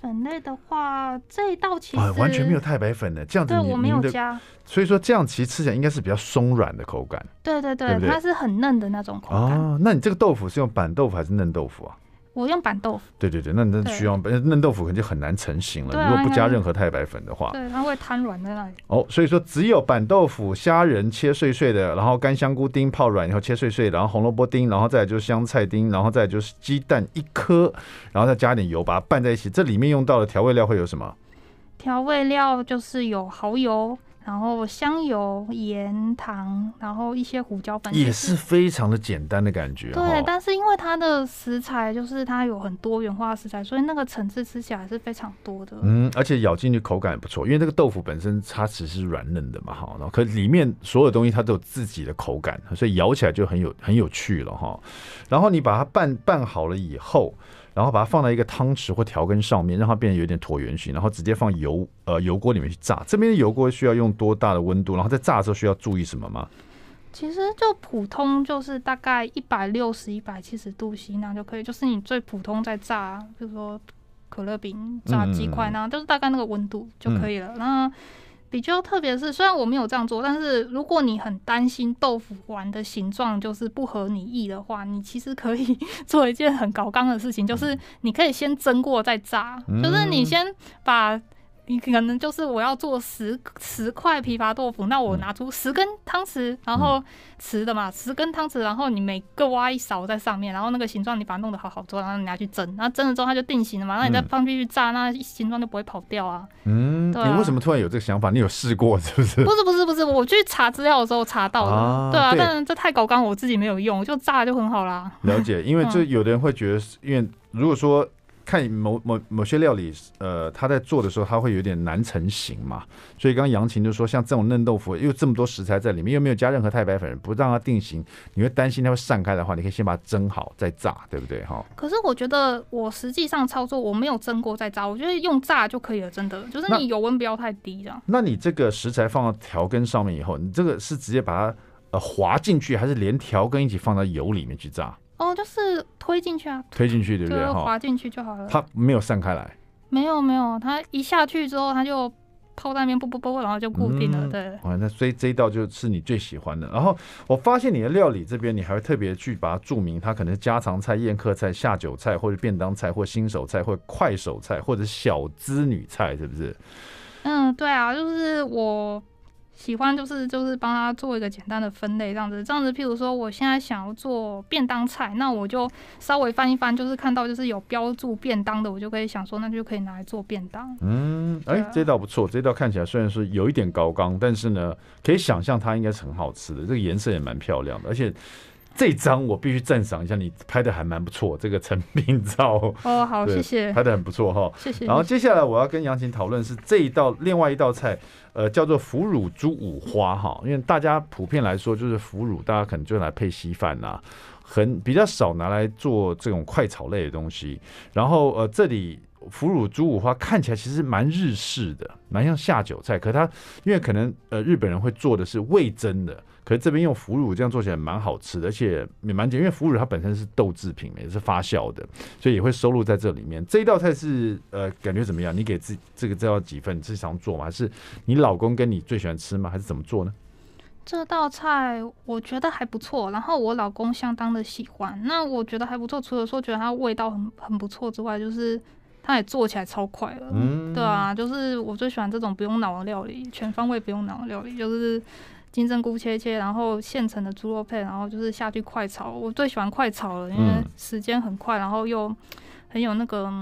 [0.00, 7.24] 粉类的话，这一道其实、啊、完全没有太白粉的，这样子对我没有加，所以说这样其实吃起来应该是比较松软的口感。
[7.42, 9.38] 对对对，对对它是很嫩的那种口感。
[9.40, 11.96] 哦，那你这个豆腐是用板豆腐还是嫩豆腐啊？
[12.34, 13.02] 我用板豆腐。
[13.18, 15.98] 对对对，那那需要对嫩豆腐可能就很难成型了。
[15.98, 18.74] 啊、如果不加任何太白粉的话，对，它会瘫软在那里。
[18.88, 27.72] 哦，所以说只有板豆腐、虾仁切碎碎的，然后干香菇丁泡软以后切碎碎，然后红萝卜丁，然后再来就是香菜丁，然后再来就是鸡蛋一颗，
[28.12, 29.48] 然后再加点油把它拌在一起。
[29.48, 31.14] 这里面用到的调味料会有什么？
[31.78, 33.96] 调味料就是有蚝油。
[34.24, 39.92] 然后香油、盐、糖，然后一些胡椒粉，也是非常的简单的感觉。
[39.92, 45.76] 对，但是因为它的食材就是它有很多元化的食材，所以那个层次吃起来是非常多的。
[45.82, 54.80] 嗯，而且咬进去口感也不错，因为这个豆腐本身它只是软嫩的嘛，哈，然后可里面所有东西它都有自己的口感，所以咬起来就很有很有趣了哈。
[55.28, 57.34] 然后你把它拌拌好了以后。
[57.74, 63.02] 然后把它放在一个汤匙或调羹上面，让它变得有点椭圆形，然后直接放油呃油锅里面去炸。
[63.06, 64.94] 这边的油锅需要用多大的温度？
[64.94, 66.48] 然后在炸的时候需要注意什么吗？
[67.12, 73.80] 其实就普通就是大概一百六十、一百七十度 C 那就可以，就是你最普通在炸，比如说
[74.28, 77.52] 可乐饼、炸鸡块那，就是大概那个温度就可以了。
[77.54, 77.92] 嗯、那
[78.54, 90.46] 比较特别是，虽然我没有这样做，但是如果你很担心豆腐丸的形状就是不合你意的话，你其实可以 做一件很搞纲的事情，就是你可以先蒸过再炸，就是你先
[90.84, 91.20] 把
[91.66, 97.02] 你可能就是我要做十十块琵琶豆腐，那我拿出十根汤匙，然后
[97.38, 106.46] 瓷的嘛，十根汤匙，然后你每个挖一勺在上面，然后那个形状你把它弄得好好做，然后你拿去蒸，然后蒸了之后它就定型了嘛，那你再放进去炸，那形状就不会跑掉啊。
[106.64, 108.30] 嗯，对啊，你为什么突然有这个想法？
[108.30, 109.42] 你有试过是不是？
[109.44, 111.72] 不是不是不是，我去查资料的时候查到的。
[111.72, 115.10] 啊对啊，对，但是这太高刚，我自己没有用，就炸就很好啦。
[115.22, 118.06] 了解，因为 这有的人会觉得，因为如果说。
[118.44, 122.84] 看某某某些料理，呃，他在做的时候，他会有点难成型嘛。
[123.18, 128.04] 所以刚刚杨琴就说，像这种嫩豆腐，因为这么多食材在里面，又没有加任何太白粉，不让它定型，
[128.34, 131.44] 你会担心它会散开的话，你可以先把它蒸好再炸，对不对？
[131.44, 131.64] 哈。
[131.74, 138.02] 可是我觉得我实际上操作，我没有蒸过再炸，我觉得用炸就可以了，真的，就是你油温不要太低这样。
[138.06, 141.56] 那你这个食材放到调羹上面以后，你这个是直接把它
[141.92, 144.96] 呃滑进去，还是连调羹一起放到油里面去炸？
[145.16, 147.52] 哦，就是推进去啊，推进去对不对？
[147.52, 148.48] 滑进去就好了。
[148.48, 149.50] 它没有散开来。
[149.88, 152.12] 没有没有，它一下去之后，它就
[152.56, 154.28] 泡在那边，啵啵啵，然后就固定了。
[154.28, 154.50] 对。
[154.64, 156.68] 哇，那所以这一道就是你最喜欢的。
[156.68, 156.96] 然后
[157.28, 166.56] 我发现你的料理这边，你还会特别去把它注明，它可能是家常菜、宴客菜、下酒菜，或者便当菜，或新手菜，或者快手菜，或者小资女菜，是不是？
[167.22, 169.00] 嗯，对啊，就是我。
[169.54, 172.72] 喜欢就是就是帮他做一个简单的分类，这样子这样子。
[172.72, 180.76] 譬如说，我现在想要做便当菜，那我就稍微翻一翻，就是看到就是有标注便当的，我就可以想说，那就可以拿来做便当。
[180.80, 186.62] 嗯，哎、欸，这道不错，这道看起来虽然是有一点高刚，但是呢，可以想象它应该是很好吃的。
[186.62, 188.12] 这个颜色也蛮漂亮的，而且。
[188.74, 194.84] 这张我必须赞赏一下，你拍的还蛮不错，这个成品照哦，好，谢谢，拍的很不错哈，谢谢。
[194.84, 197.96] 然后接下来我要跟杨琴讨论是这一道另外一道菜，
[198.32, 204.00] 呃，叫做腐乳猪五花哈，因为大家普遍来说就是腐乳，大家可能就来配稀饭呐，
[204.42, 207.60] 很比较少拿来做这种快炒类的东西。
[207.92, 208.98] 然后呃，这里
[209.30, 213.28] 腐乳猪五花看起来其实蛮日式的，蛮像下酒菜，可它
[213.64, 216.22] 因为可能呃日本人会做的是味噌的。
[216.44, 221.82] 可是这边用腐乳这样做起来蛮好吃的，而且也蛮简，因为腐乳它本身是豆制品，也是发酵的，
[222.20, 223.42] 所以也会收录在这里面。
[223.46, 225.34] 这一道菜是呃，感觉怎么样？
[225.34, 226.76] 你给自这个这道几份？
[226.76, 227.46] 你自己常做吗？
[227.46, 227.70] 还是
[228.04, 229.48] 你老公跟你最喜欢吃吗？
[229.48, 230.12] 还是怎么做呢？
[230.84, 235.00] 这道菜我觉得还不错，然后我老公相当的喜欢。
[235.04, 238.60] 那我觉得还不错，除了说觉得它味道很很不错之外，就是
[239.04, 240.26] 它也做起来超快了。
[240.32, 245.00] 嗯，对啊，就是我最喜欢这种不用脑的料理，全方位不用脑的料理，就是。
[245.54, 249.12] 金针菇切切，然后现成的猪肉片，然后就是下去快炒。
[249.12, 252.12] 我最喜欢快炒了，因为时间很快，然后又
[252.68, 253.32] 很有那个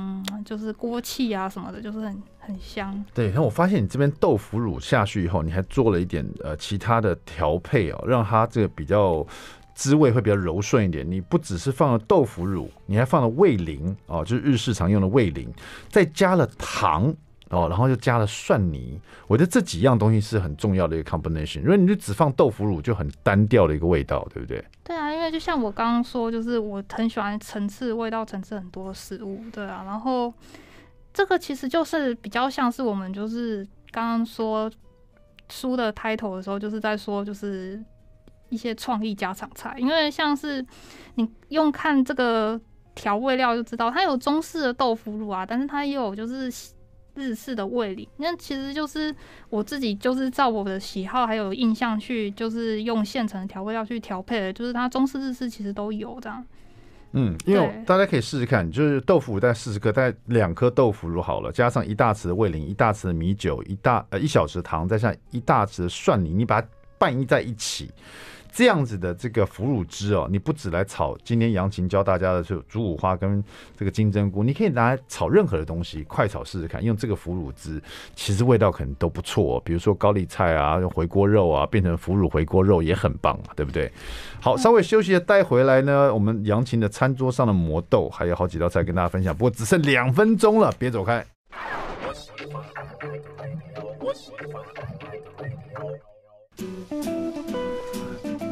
[0.45, 3.03] 就是锅气啊什么的，就是很很香。
[3.15, 9.27] 对，然后我发现你这边豆腐乳下去以后，你还做了一点呃其他的调配哦，让它这个比较
[9.75, 11.09] 滋味会比较柔顺一点。
[11.11, 15.53] 你不只是放了豆腐乳，你还放了味淋哦，就是日式常用的味淋，
[15.89, 17.15] 再加了糖。
[17.51, 21.61] 哦，然后又加了蒜泥，我觉得这几样东西是很重要的一个 combination。
[21.61, 24.65] 因为你就只放豆腐乳，就很单调的一个味道，对不对？
[24.83, 29.83] 对啊，因为就像我刚刚说，就是我很喜欢层次、味道层次很多的食物，对啊。
[29.85, 30.33] 然后
[31.13, 34.73] 这个其实就是比较像是我们就是刚刚说
[35.51, 37.79] 书的 title 的时候，就是在说就是
[38.53, 40.65] 一些创意家常菜，因为像是
[41.17, 42.61] 你用看这个
[42.95, 46.53] 调味料就知道，它有中式的豆腐乳啊，但是它也有就是。
[47.15, 49.15] 日式的味淋，那其实就是
[49.51, 56.43] 我自己就是照我的喜好还有印象去，就是用现成的调味料去调配的，就是它中式、日式其实都有这样。
[57.13, 67.91] 嗯，因为大家可以试试看，就是豆腐大概四十克，大概两颗豆腐乳好了，加上一大匙的味淋，一大匙的米酒，一大呃一小匙糖，再加一大匙的蒜泥，你把它拌一在一起。
[68.55, 73.43] 这样子的这个腐乳汁哦，你不只来炒今天杨琴教大家的是猪五花跟
[73.77, 76.85] 这个金针菇，你可以拿来炒任何的东西，快炒试试看。
[76.85, 77.83] 用这个腐乳汁，
[78.15, 79.63] 其实味道可能都不错哦。
[79.65, 83.91] 比如说高丽菜啊，用回锅肉啊，变成腐乳回锅肉也很棒嘛，对不对？
[84.41, 91.25] 好，稍微休息一下，待回来呢，我们杨琴的餐桌上的魔豆还有好几道菜跟大家分享，不过只剩两分钟了，别走开。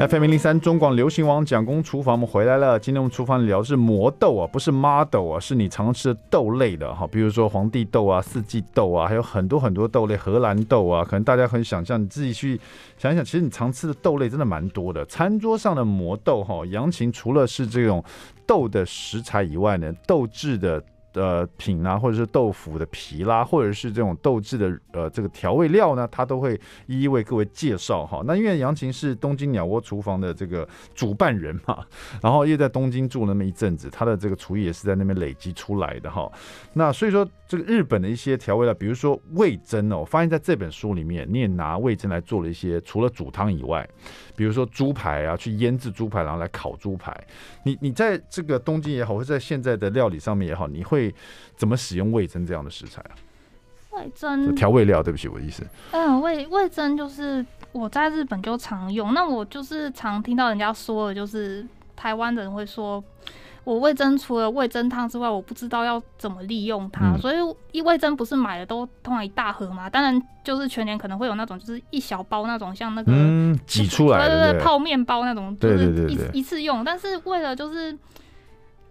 [0.08, 2.80] FM 零零三中广流行网蒋公厨房，我们回来了。
[2.80, 12.58] 今天我们厨房聊的是魔豆啊，不是 model 啊，是你常吃的豆类的哈，比如说皇帝豆啊、四季豆啊，还有很多很多豆类，荷兰豆啊，可能大家很想象，你自己去
[12.96, 15.04] 想一想，其实你常吃的豆类真的蛮多的。
[15.04, 18.02] 餐桌上的魔豆哈，杨琴除了是这种
[18.46, 20.82] 豆的食材以外呢，豆制的
[21.14, 28.22] 呃品啊，或者是豆腐的皮啦，或者是这种豆制的呃这个调味料呢，他都会一一为各位介绍哈。
[28.26, 31.84] 那因为杨琴是东京鸟窝厨房的这个主办人嘛，
[32.22, 36.30] 然后又在东京住那么一阵子，他的这个厨艺也是在那边累积出来的哈。
[36.74, 43.88] 那所以说，这个日本的一些调味料，比如说味噌哦，我发现在这本书里面，你也拿味噌来做了一些，除了煮汤以外，
[44.40, 47.14] 比如说猪排啊，去腌制猪排，然后来烤猪排。
[47.62, 51.14] 你你在这个东京也好，或者在现在的料理上面也好，你会
[51.56, 53.12] 怎么使用味增这样的食材啊？
[53.90, 55.62] 味增调味料，对不起，我的意思。
[55.90, 63.04] 嗯，味味增就是我在日本就常用，那我就是常听到人家说的，就是台湾的人会说。
[63.62, 67.36] 我味噌除了味噌汤之外，我不知道要怎么利用它，嗯、所以
[67.72, 69.88] 一味噌不是买的都通常一大盒嘛？
[69.88, 73.12] 当然就是全年可能会有那种就是一小包那种像那个
[73.66, 76.82] 挤、嗯、出来的，对对对，泡面包那种，就是一一次用。
[76.82, 77.96] 但是为了就是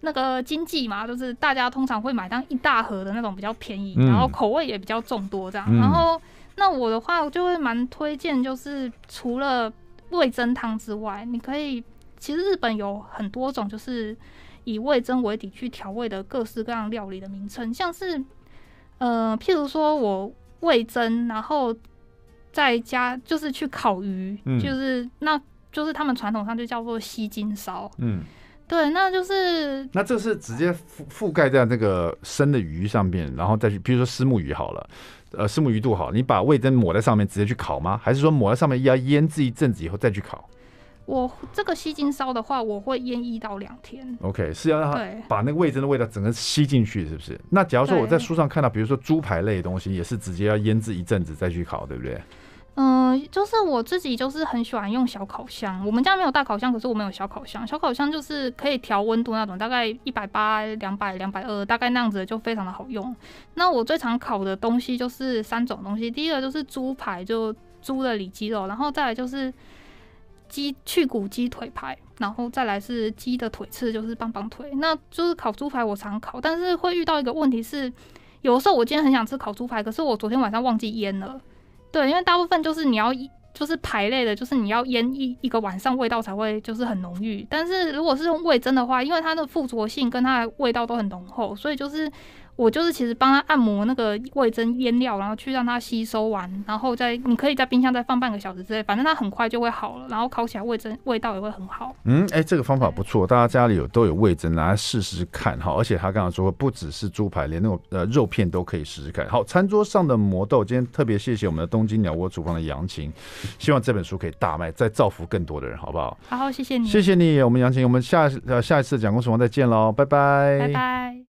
[0.02, 5.66] 那个经济嘛，就是大家通常会买当一大盒的那种比较便宜，嗯、然后口味也比较众多这样。
[5.68, 6.22] 嗯、然后
[6.58, 9.74] 那我的话，我就会蛮推荐，就是除了
[10.12, 11.84] 味噌汤之外，你可以
[12.20, 14.16] 其实日本有很多种就是。
[14.70, 18.24] 以味噌为底去调味的各式各样料理的名称，像是，
[19.00, 21.76] 呃，譬如说我味噌，然后
[22.52, 25.42] 再加就是去烤鱼，嗯、就是那
[25.72, 28.22] 就是他们传统上就叫做西金烧，嗯，
[28.68, 30.78] 对，那就是那这是直接覆
[31.10, 34.90] 覆盖在那个生的鱼上面，然后再去，比如说虱目鱼好了，
[35.32, 38.00] 呃，虱目鱼肚好，你把味增抹在上面直接去烤吗？
[38.04, 40.48] 还是说抹在上面要腌制一阵子以后再去烤？
[41.10, 44.16] 我这个吸金烧的话，我会腌一到两天。
[44.22, 47.40] OK，是要让它把那个味噌的味道整个吸进去，是不是？
[47.50, 52.22] 那假如说我在书上看到，比如说猪排类的东西，也是直接要腌制一阵子再去烤，对不对？
[52.76, 55.84] 嗯、呃，就是我自己就是很喜欢用小烤箱。
[55.84, 57.66] 我们家没有大烤箱，可是我们有小烤箱。
[57.66, 63.16] 小烤箱就是可以调温度那种，大概一百八、两百、两百二，大概那样子就非常的好用。
[63.56, 67.52] 那我最常烤的东西就是三种东西，第一个就是猪排，就
[67.82, 69.52] 猪的里脊肉，然后再来就是。
[70.50, 74.70] 鸡去骨鸡腿排，然后再来是鸡的腿翅，就是棒棒腿。
[74.76, 77.92] 那就是烤猪排，我常烤，但是会遇到一个问题是，
[78.42, 81.40] 有时候我今天很想吃烤猪排，可是我昨天晚上忘记腌了。
[81.92, 83.12] 对，因为大部分就是你要
[83.54, 87.46] 就是排类的，就是你要腌一一个晚上，味道才会就是很浓郁。
[87.50, 92.12] 但是如果是用味增的话，因为它的附着性跟它的味道都很浓厚，所以就是。
[92.60, 101.96] 我就是其实帮他按摩那个味增腌料，然后去让它吸收完，然后再你可以在冰箱再放半个小时之内，反正它很快就会好了，然后烤起来味增味道也会很好。
[102.04, 105.74] 嗯，哎、欸，这个方法不错，大家家里有都有味增，拿来试试看哈。
[105.78, 109.26] 而且他刚刚说不只是猪排，连那种呃肉片都可以试试看。
[109.30, 113.10] 好，餐桌上的魔豆，今天特别谢谢我们的东京鸟窝厨房的杨琴，
[113.58, 116.18] 希望这本书可以大卖，再造福更多的人，好不好？
[116.28, 121.29] 好，谢谢你，谢谢你，我们杨琴，我们下呃下一次蒋公厨房再见喽，拜拜，拜拜。